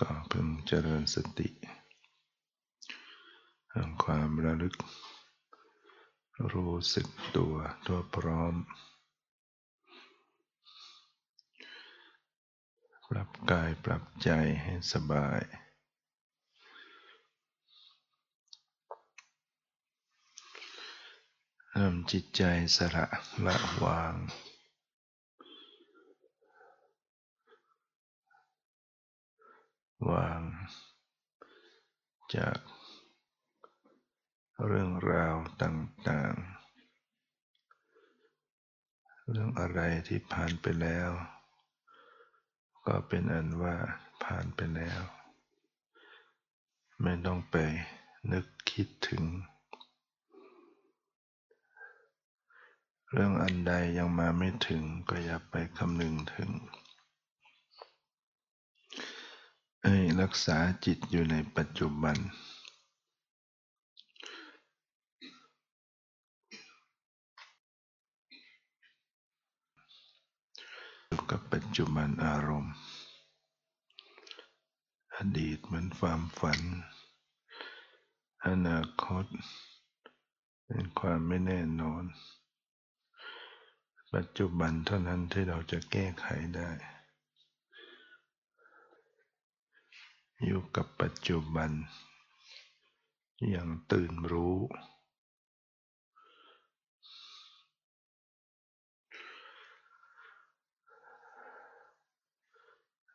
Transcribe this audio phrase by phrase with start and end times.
[0.00, 1.48] ก็พึงเจริญสติ
[4.02, 4.74] ความระลึก
[6.52, 7.54] รู้สึกตัว
[7.86, 8.54] ตัวพร้อม
[13.08, 14.30] ปรับกายปรับใจ
[14.62, 15.40] ให้สบาย
[21.74, 22.42] ทำจิตใจ
[22.76, 23.06] สละ
[23.46, 24.14] ละวาง
[30.08, 30.40] วาง
[32.36, 32.58] จาก
[34.66, 36.60] เรื่องราวต่างๆ
[39.30, 41.10] เรื่องอะไรที่ผ่านไปแล้ว
[42.86, 43.76] ก็เป็นอันว่า
[44.24, 45.00] ผ่านไปแล้ว
[47.02, 47.56] ไม่ต้องไป
[48.32, 49.24] นึกคิดถึง
[53.12, 56.50] เรื่องอันใดยังมาไม่ถึงก็อย่าไปคำนึงถึง
[59.84, 62.16] ให้รักษาจิตอยู่ในปัจจุบัน
[71.30, 72.74] กับปัจจุบันอารมณ์
[75.16, 76.60] อดีตเหมือนความฝัน
[78.46, 79.24] อนาคต
[80.66, 82.04] เป็นความไม่แน่นอน
[84.14, 86.70] ปัจจุบันเท่านั้นที่เราจะแก้ไขได้
[90.44, 91.70] อยู่กับปัจจุบัน
[93.48, 94.58] อย่างตื่นรู้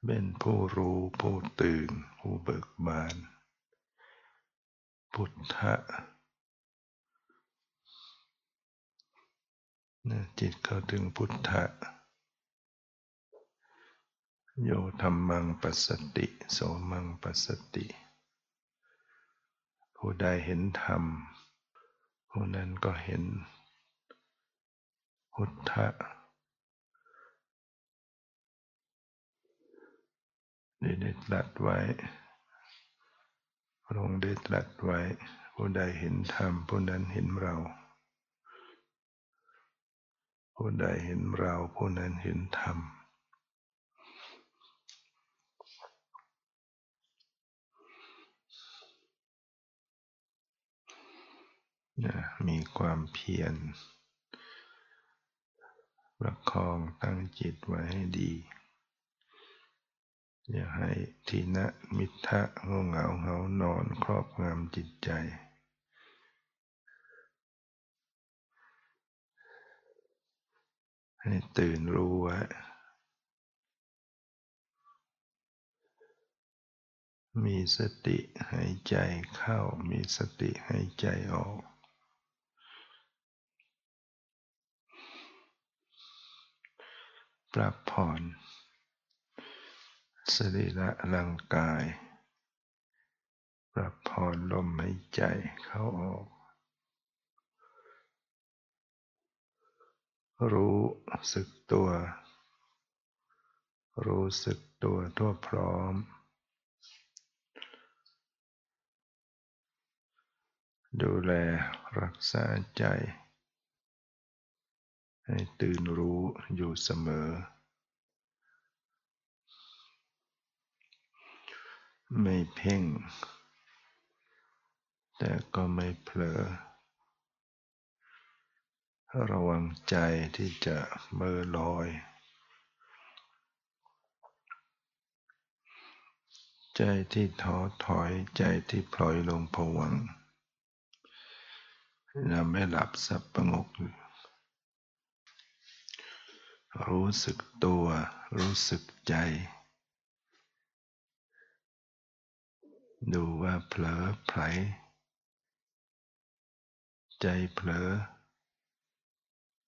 [0.05, 3.15] เป็นผู้รู้ผู้ตื่น ผู้เบิกบาน
[5.13, 5.73] พุทธะ
[10.39, 11.63] จิตเข้าถึงพุทธะ
[14.63, 16.59] โยธรรมังปัสสติ โส
[16.91, 17.85] มังปัสสติ
[19.95, 21.03] ผู้ใดเห็นธรรม
[22.29, 23.23] ผู้นั้นก็เห็น
[25.33, 25.87] พุทธะ
[30.79, 31.77] ได้ตรัสไว้
[33.85, 34.99] พระองค์ได้ตรัสไว้
[35.53, 37.55] ผู้ใดเห็นธรรม ผู้นั้นเห็นเรา
[40.55, 42.79] ผู้ใดเห็นเรา ผู้นั้นเห็นธรรม
[52.47, 53.53] มีความเพียร
[56.19, 58.33] ประคองตั้งจิตไว้ให้ดี
[60.51, 60.91] อย่าให้
[61.27, 65.09] ทีนะมิทะง่วงเหงาเหานอนครอบงำจิตใจ
[71.21, 72.39] ให้ตื่นรู้ไว้
[77.43, 78.17] มีสติ
[78.49, 78.95] หายใจ
[79.35, 81.74] เข้า มีสติหายใจออก
[87.59, 88.21] ปรับผ่อน
[90.35, 91.83] สรีระร่างกาย
[93.73, 95.21] ปรับผ่อนลมหายใจ
[95.63, 96.27] เข้าออก
[100.53, 100.79] รู้
[101.33, 101.89] สึกตัว
[104.05, 105.93] รู้สึกตัวทั่วพร้อม
[111.01, 111.31] ดูแล
[111.99, 112.43] รักษา
[112.77, 112.85] ใจ
[115.27, 116.19] ให้ตื่นรู้
[116.55, 117.29] อยู่เสมอ
[122.21, 122.83] ไม่เพ่ง
[125.17, 126.41] แต่ก็ไม่เผลอ
[129.31, 129.95] ระวังใจ
[130.35, 130.77] ที่จะ
[131.15, 131.87] เมื่อลอย
[136.77, 136.81] ใจ
[137.13, 139.95] ที่ท้อถอยใจที่พลอยลงผวัง
[142.29, 144.04] เราไม่หลับสับประงกอยู่
[146.83, 147.85] รู้สึกตัว
[148.37, 149.15] รู้สึกใจ
[153.13, 154.39] ดูว่าเผลอไผล
[157.21, 157.89] ใจเผลอ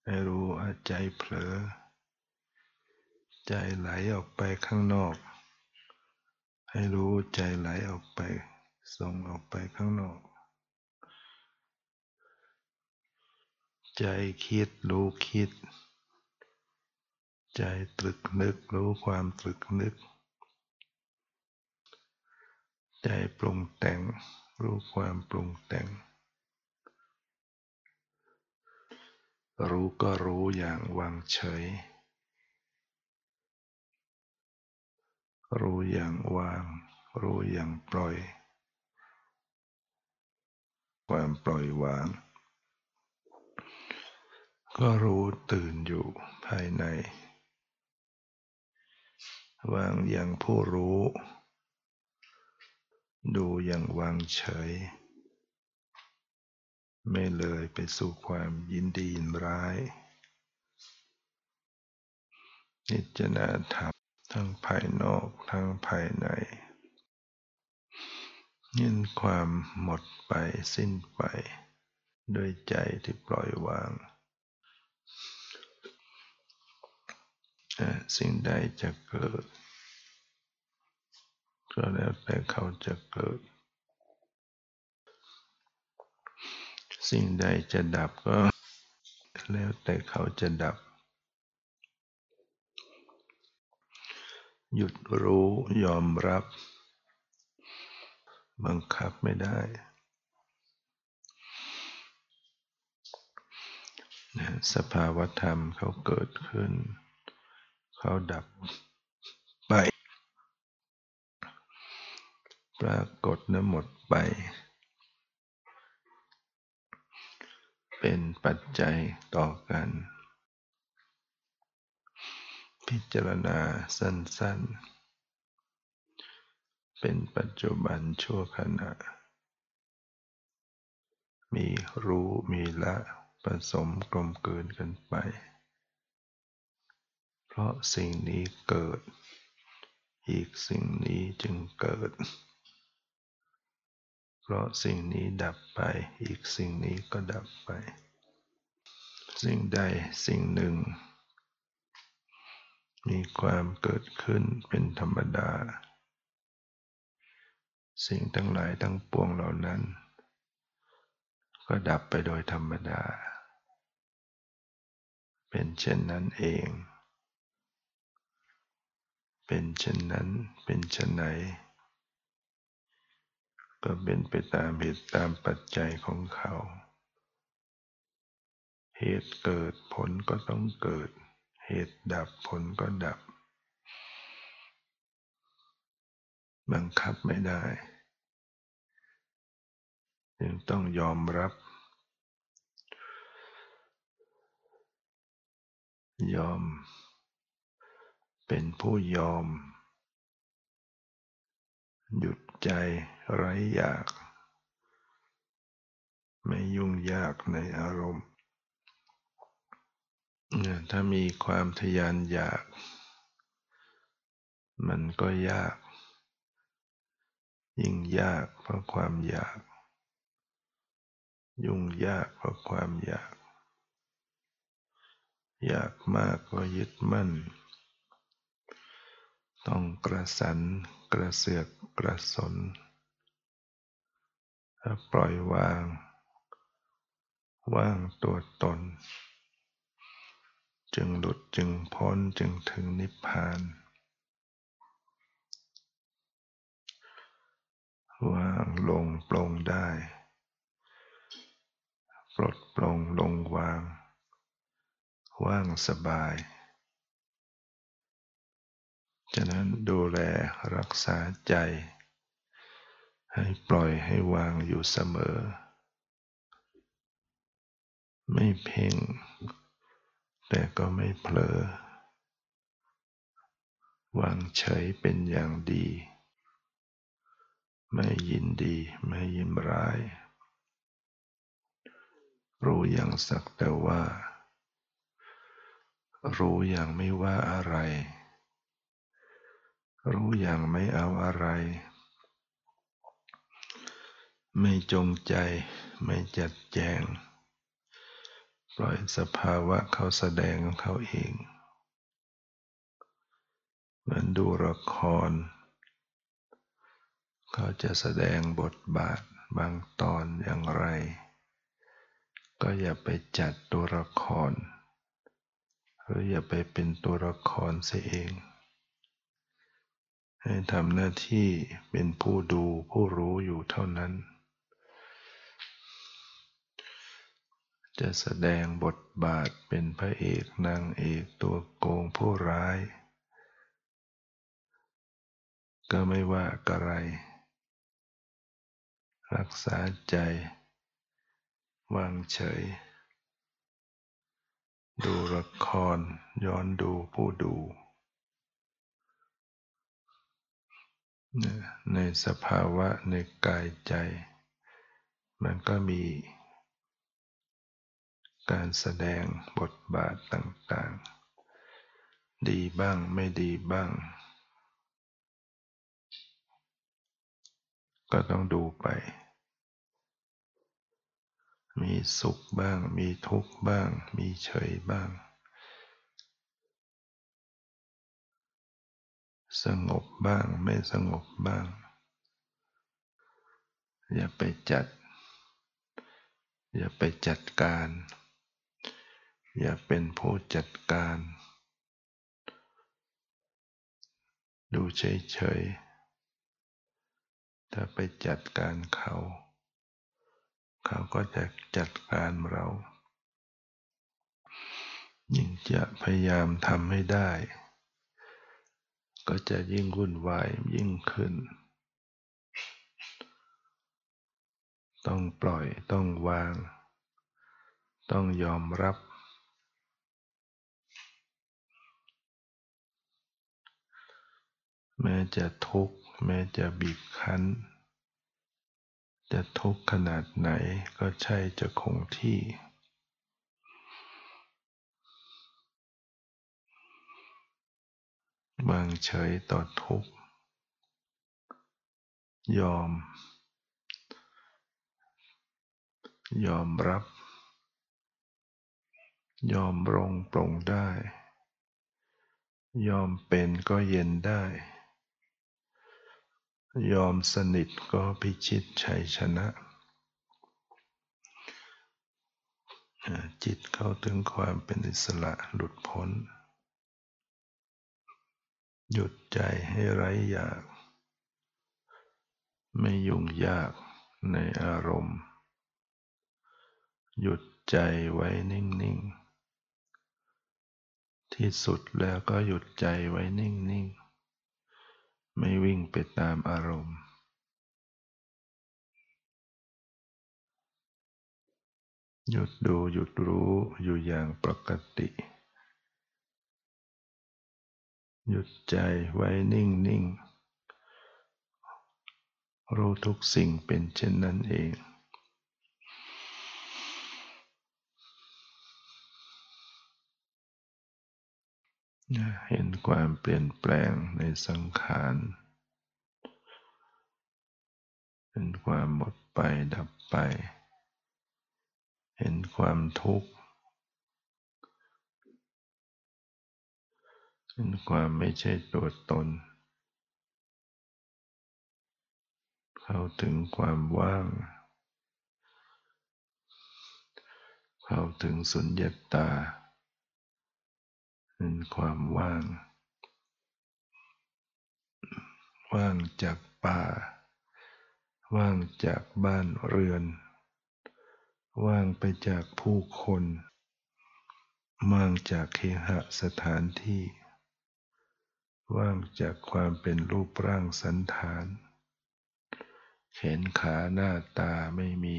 [0.03, 1.53] ให้รู้ว่าใจเผลอ
[3.47, 5.15] ใจไหลออกไปข้างนอก
[6.71, 8.19] ให้รู้ใจไหลออกไป
[8.95, 10.19] ส่งออกไปข้างนอก
[13.97, 14.05] ใจ
[14.45, 15.49] คิดรู้คิด
[17.57, 17.63] ใจ
[17.99, 19.95] ตรึกนึกรู้ความตรึกนึก
[23.03, 23.07] ใจ
[23.37, 24.01] ปรุงแต่ง
[24.61, 25.87] รู้ความปรุงแต่ง
[29.69, 31.63] รู้ก็รู้อย่างวางเฉย
[35.59, 36.63] รู้อย่างวาง
[37.21, 38.15] รู้อย่างปล่อย
[41.07, 42.07] ความปล่อยวาง
[44.77, 46.05] ก็รู้ตื่นอยู่
[46.45, 46.85] ภายใน
[49.73, 50.99] วางอย่างผู้รู้
[53.35, 54.71] ดูอย่างวางเฉย
[57.11, 59.77] ไม่เลยไปสู่ความยินดียินร้าย
[62.89, 63.93] นิจนาธรรม
[64.33, 66.27] ทั้งภายนอกทั้งภายใน
[68.79, 69.49] ยินความ
[69.81, 70.33] หมดไป
[70.75, 71.21] สิ้นไป
[72.35, 73.91] ด้วยใจที่ปล่อยวาง
[78.17, 79.43] สิ่งใดจะเกิด
[81.79, 83.39] ก็แล้วแต่เขาจะเกิด
[87.09, 88.37] สิ่งใดจะดับก็
[89.51, 90.75] แล้วแต่เขาจะดับ
[94.75, 95.49] หยุดรู้
[95.83, 96.43] ยอมรับ
[98.65, 99.59] บังคับไม่ได้
[104.73, 106.71] สภาวธรรมเขาเกิดขึ้น
[107.97, 108.45] เขาดับ
[109.67, 109.73] ไป
[112.81, 114.13] ปรากฏนะหมดไป
[117.99, 118.97] เป็นปัจจัย
[119.35, 119.89] ต่อกัน
[122.87, 123.59] พิจารณา
[123.97, 124.59] สั้น
[125.79, 128.91] ๆ เป็นปัจจุบันชั่วขณะ
[131.53, 131.67] มี
[132.05, 132.95] รู้มีละ
[133.43, 135.13] ผสมกลมเกินกันไป
[137.47, 138.99] เพราะสิ่งนี้เกิด
[140.29, 142.11] อีกสิ่งนี้จึงเกิด
[144.49, 145.81] เพราะสิ่งนี้ดับไป
[146.23, 147.69] อีกสิ่งนี้ก็ดับไป
[149.43, 149.79] สิ่งใด
[150.25, 150.75] สิ่งหนึ่ง
[153.09, 155.49] มีความเกิดขึ้นเป็นธรรมดา
[158.07, 159.81] สิ่งทั้งหลายทั้งปวงเหล่านั้น
[161.67, 163.01] ก็ดับไปโดยธรรมดา
[165.49, 166.67] เป็นเช่นนั้นเอง
[169.47, 170.27] เป็นเช่นนั้น
[170.63, 171.23] เป็นเช่นไหน
[173.83, 176.53] ก็เป็นไปตามเหตุตามปัจจัยของเขา
[178.99, 181.09] เหตุเกิดผลก็ต้องเกิด
[181.65, 183.19] เหตุดับผลก็ดับ
[186.71, 187.63] บังคับไม่ได้
[190.39, 191.53] จึงต้องยอมรับ
[196.35, 196.61] ยอม
[198.47, 199.45] เป็นผู้ยอม
[202.15, 202.69] หยุดใจ
[203.35, 204.07] ไร้อยาก
[206.45, 208.25] ไม่ยุ่งยากในอารมณ์
[210.89, 212.63] ถ้ามีความทยานอยาก
[214.87, 215.75] มันก็ยาก
[217.79, 219.59] ยิ่งยากเพราะความอยาก
[221.65, 223.33] ยุ่งยากเพราะความอยาก
[225.67, 227.29] อยากมากก็ยึดมั่น
[229.67, 230.59] ต้องกระสัน
[231.13, 231.67] กระเสือก
[231.99, 232.55] กระสน
[234.81, 235.83] ถ้าปล่อยวาง
[237.75, 238.79] ว่างตัวตน
[240.95, 243.59] จึงหลุดจึงพ้นจึงถึงนิพพาน
[248.31, 249.87] ว่างลงปลงได้
[252.35, 253.81] ปลดปลงลงวาง
[255.45, 256.35] ว่างสบาย
[259.39, 260.19] ฉะนั้นดูแล
[260.75, 261.17] รักษา
[261.47, 261.55] ใจ
[263.33, 265.37] ให้ปล่อยให้วางอยู่เสมอ
[268.33, 268.95] ไม่เพ่ง
[270.49, 271.57] แต่ก็ไม่เผลอ
[274.19, 275.87] วางเฉยเป็นอย่างดี
[277.93, 278.77] ไม่ยินดี
[279.07, 279.99] ไม่ยินร้าย
[282.65, 284.01] รู้อย่างสักแต่ว่า
[286.37, 287.75] รู้อย่างไม่ว่าอะไร
[290.13, 291.45] รู้อย่างไม่เอาอะไร
[294.59, 295.35] ไม่จงใจ
[296.05, 297.01] ไม่จัดแจง
[298.75, 301.33] ปล่อยสภาวะเขาแสดงของเขาเอง
[304.01, 304.95] เหมือนดูละค
[305.29, 305.31] ร
[307.53, 309.19] เขาจะแสดงบทบาท
[309.57, 310.85] บางตอนอย่างไร
[312.61, 313.07] ก็อย่าไป
[313.39, 314.51] จัดตัวละคร
[316.03, 318.31] หรืออย่าไปเป็นตัวละครเสียเอง
[320.49, 321.49] ให้ทำหน้าที่
[321.91, 324.13] เป็นผู้ดูผู้รู้อยู่เท่านั้น
[327.99, 332.77] จะแสดงบทบาทเป็นพระเอกนางเอกตัวโกงผู้ร้าย
[335.91, 336.91] ก็ไม่ว่าอะไร
[339.35, 339.77] รักษา
[340.09, 340.15] ใจ
[341.95, 342.63] วางเฉย
[345.03, 345.99] ดูละคร
[346.45, 347.55] ย้อนดูผู้ดู
[351.93, 353.13] ในสภาวะใน
[353.45, 353.93] กายใจ
[355.43, 356.03] มันก็มี
[358.51, 359.23] การแสดง
[359.59, 363.89] บทบาทต่างๆ ดีบ้างไม่ดีบ้าง
[368.11, 368.87] ก็ต้องดูไป
[371.81, 375.09] มีสุขบ้าง มีทุกข์บ้าง มีเฉยบ้าง
[379.63, 381.65] สงบบ้างไม่สงบบ้าง
[384.15, 384.85] อย่าไปจัด
[386.75, 387.87] อย่าไปจัดการ
[389.59, 391.17] อย่าเป็นผู้จัดการ
[394.73, 399.15] ดูเฉยๆถ้าไปจัดการเขา
[400.85, 401.43] เขาก็จะ
[401.77, 402.65] จัดการเรา
[405.35, 407.29] ยิ่งจะพยายามทำให้ได้
[409.27, 411.33] ก็จะยิ่งวุ่นวายยิ่งขึ้น
[415.07, 416.53] ต้องปล่อยต้องวาง
[418.11, 418.97] ต้องยอมรับ
[425.01, 427.41] แม้จะทุกข์แม้จะบีบคั้น
[429.31, 430.49] จะทุกข์ขนาดไหน
[430.97, 432.39] ก็ใช่จะคงที่
[438.69, 440.11] วางเฉยต่อทุกข์
[442.59, 442.91] ยอม
[446.45, 447.03] ยอมรับ
[449.53, 450.87] ยอมรงปรงได้
[452.87, 454.43] ยอมเป็นก็เย็นได้
[456.93, 459.47] ยอมสนิทก็พิชิตชัยชนะ
[463.43, 466.09] จิตเข้าถึงความเป็นอิสระหลุดพ้น
[468.93, 469.39] หยุดใจ
[469.69, 470.61] ให้ไร้อยาก
[472.79, 473.71] ไม่ยุ่งยาก
[474.31, 475.19] ในอารมณ์
[477.21, 477.77] หยุดใจ
[478.13, 478.63] ไว้นิ่
[478.95, 478.97] ง
[480.55, 483.85] ๆ ที่สุดแล้วก็หยุดใจไว้นิ่ง
[484.63, 486.97] ๆ ไม่วิ่งไปตามอารมณ์
[492.31, 493.53] หยุดดูหยุดรู้
[493.83, 495.07] อยู่อย่างปกติ
[498.29, 498.75] หยุดใจ
[499.15, 500.03] ไว้นิ่งนิ่ง
[502.75, 504.73] รู้ทุกสิ่งเป็นเช่นนั้นเอง
[512.49, 515.15] เห็นความเปลี่ยนแปลงในสังขาร
[518.31, 519.39] เห็นความหมดไป
[519.73, 520.15] ดับไป
[522.17, 523.29] เห็นความทุกข์
[527.59, 529.27] เห็นความไม่ใช่ตัวตน
[532.81, 534.27] เข้าถึงความว่าง
[537.83, 538.83] เข้าถึงสุญญ
[539.13, 539.29] ตา
[541.35, 542.43] เป็นความว่าง
[545.73, 546.81] ว่างจากป่า
[548.35, 550.03] ว่างจากบ้านเรือน
[551.65, 553.23] ว่างไปจากผู้คน
[554.91, 555.87] ว่างจากเคห
[556.21, 557.03] สถานที่
[558.75, 561.45] ว่างจากความเป็นรูปร่างสันฐาน
[563.13, 565.15] แขนขาหน้าตาไม่มี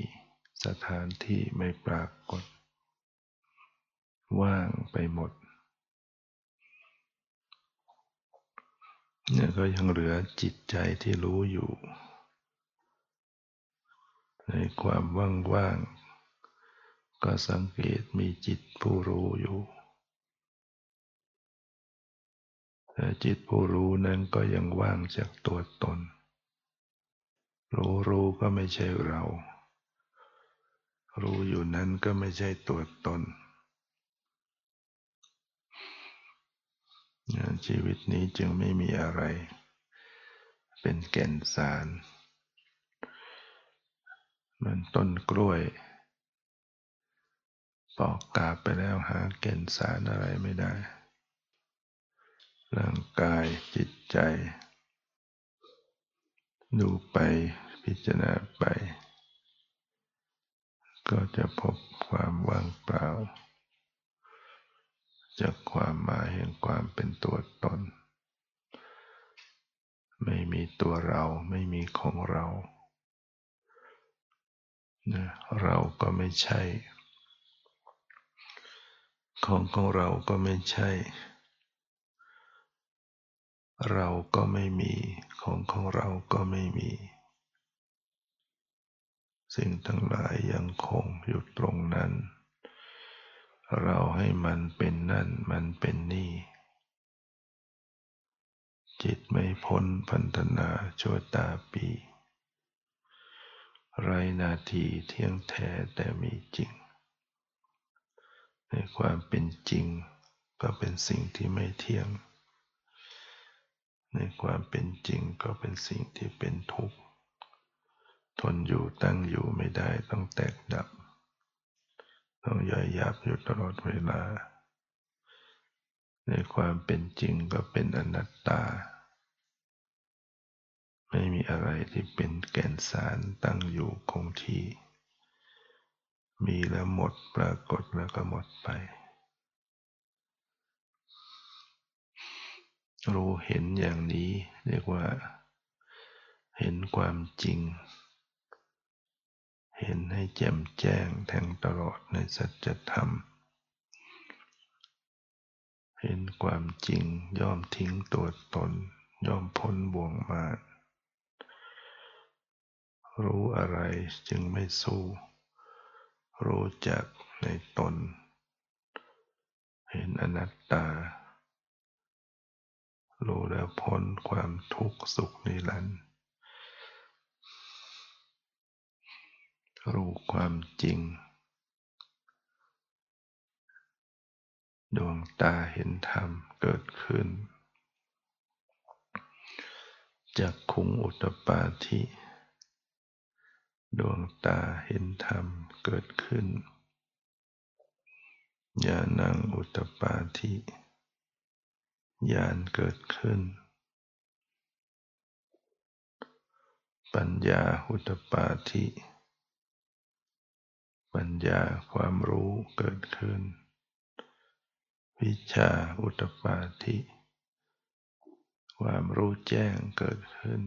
[0.65, 2.43] สถานที่ไม่ปรากฏ
[4.41, 5.31] ว่างไปหมด
[9.33, 11.71] เนี่ยก็ยังเหลือจิตใจที่รู้อยู่
[14.49, 15.05] ในความ
[15.53, 19.59] ว่างๆก็สังเกตมีจิตผู้รู้อยู่
[23.25, 25.99] จิตผู้รู้นั้นก็ยังว่างจากตัวตน
[27.77, 29.23] รู้รู้ก็ไม่ใช่เรา
[31.23, 33.23] รู้อยู่นั้นก็ไม่ใช่ตัวตน
[37.67, 39.23] ชีวิตนี้จึงไม่มีอะไร
[40.81, 41.87] เป็นแก่นสาร
[44.65, 45.61] มันต้นกล้วย
[47.99, 50.73] ปอกกาบไปแล้วหาแก่นสารอะไรไม่ได้
[52.77, 53.45] ร่างกาย
[53.75, 54.19] จิตใจ
[56.79, 57.17] ดูไป
[57.83, 58.65] พิจารณาไป
[61.09, 63.07] ก็จะพบความว่างเปล่า
[65.41, 67.81] จากความมาแห่งความเป็นตัวตน
[70.25, 72.47] ไม่มีตัวเราไม่มีของเรา
[75.13, 75.27] นะ
[75.63, 76.63] เราก็ไม่ใช่
[79.45, 80.91] ของของเราก็ไม่ใช่
[83.87, 84.93] เราก็ไม่มี
[85.43, 86.91] ของของเราก็ไม่มี
[89.57, 92.13] สิ่งทั้งหลายยังคงอยู่ตรงนั้น
[93.83, 96.33] เราให้มันเป็นนั่นมันเป็นนี่
[99.03, 100.69] จิตไม่พ้นพันธนา
[101.01, 101.87] ชั่วตาปี
[104.03, 106.71] ไรนาทีเที่ยงแท้แต่มีจริง
[108.69, 109.87] ในความเป็นจริง
[110.61, 112.09] ก็เป็นสิ่งที่ไม่เที่ยง
[114.15, 116.99] ในความเป็นจริงก็เป็นสิ่งที่เป็นทุกข์
[118.41, 120.87] ทนอยู่ตั้งอยู่ไม่ได้ต้องแตกดับ
[122.45, 124.23] ต้องย่อยยับอยู่ตลอดเวลา
[126.29, 128.63] ในความเป็นจริงก็เป็นอนัตตา
[131.11, 134.65] ไม่มีอะไรที่เป็นแก่นสารตั้งอยู่คงที่
[136.45, 138.69] มีแล้วหมดปรากฏแล้วก็หมดไป
[143.15, 144.31] รู้เห็นอย่างนี้
[144.67, 145.05] เรียกว่า
[146.59, 147.59] เห็นความจริง
[149.81, 153.09] เห็นให้แจ่มแจ้งแทงตลอดในสัจธรรม
[156.03, 157.05] เห็นความจริง
[157.41, 158.73] ย่อมทิ้งตัวตน
[159.27, 160.59] ย่อมพ้นบ่วงมาร
[163.25, 163.79] รู้อะไร
[164.29, 165.03] จึงไม่สู้
[166.47, 167.05] รู้จัก
[167.43, 167.47] ใน
[167.79, 167.95] ตน
[169.91, 170.87] เห็นอนัตตา
[173.27, 175.99] รู้แล้วพ้นความทุกข์สุขนิรันดร์
[179.93, 180.99] รู้ความจริง
[184.97, 187.27] ดวงตาเห็นธรรมเกิดขึ้น
[190.39, 192.01] จากขุงอุตปาทิ
[193.99, 195.47] ดวงตาเห็นธรรม
[195.85, 196.47] เกิดขึ้น
[198.85, 200.55] ญาณังอุตปาทิ
[202.33, 203.41] ญาณเกิดขึ้น
[207.15, 208.87] ปัญญาอุตปาทิ
[211.15, 211.61] ปัญญา
[211.93, 213.41] ความรู้เกิดขึ้น
[215.21, 215.71] วิชา
[216.03, 216.97] อุตปาทิ
[218.79, 220.61] ความรู้แจ้งเกิดขึ้น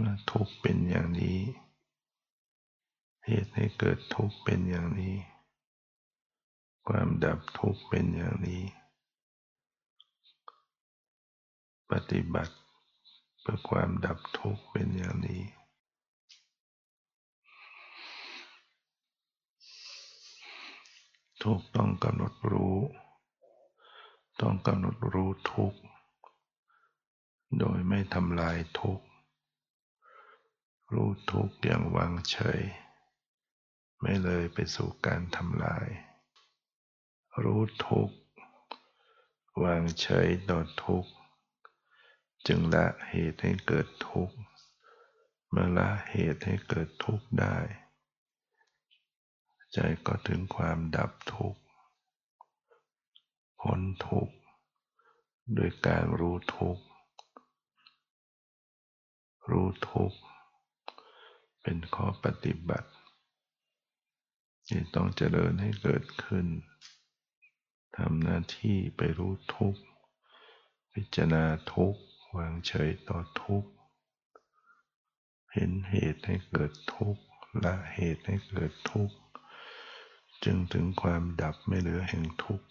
[0.00, 1.40] ว่าทุกเป็นอย่างนี้
[3.26, 5.16] เหตุให้เกิดทุกเป็นอย่างนี้
[6.88, 8.62] ความดับทุกข์เป็นอย่างนี้
[11.90, 12.54] ปฏิบัติ
[13.40, 15.42] เพื่อความดับทุกข์เป็นอย่างนี้
[21.42, 22.78] ทุกต้องกำหนดรู้
[24.40, 25.74] ต้องกำหนดรู้ทุก
[27.58, 29.00] โดยไม่ทำลายทุก
[30.92, 32.60] รู้ทุกอย่างวางเฉย
[34.00, 35.88] ไม่เลยไปสู่การทำลาย
[37.42, 38.10] รู้ทุก
[39.62, 41.06] วางเฉยต่อทุก
[42.46, 44.36] จึงละเหตุให้เกิดทุกข์
[45.50, 47.56] เมื่อละเหตุให้เกิดทุกข์ได้
[49.72, 51.60] ใจก็ถึงความดับทุกข์
[53.60, 54.34] พ้นทุกข์
[55.54, 56.84] โดยการรู้ทุกข์
[59.50, 60.18] รู้ทุกข์
[61.62, 62.90] เป็นข้อปฏิบัติ
[64.68, 66.46] ที่ต้องเจริญให้เกิดขึ้น
[67.96, 69.82] ทำหน้าที่ไปรู้ทุกข์
[70.94, 72.00] พิจารณาทุกข์
[72.36, 73.70] วางเฉยต่อทุกข์
[75.52, 77.22] เห็นเหตุให้เกิดทุกข์
[77.64, 79.16] ละเหตุให้เกิดทุกข์
[80.44, 82.66] จึงถึงความดับไม่เหลือแห่งทุกข์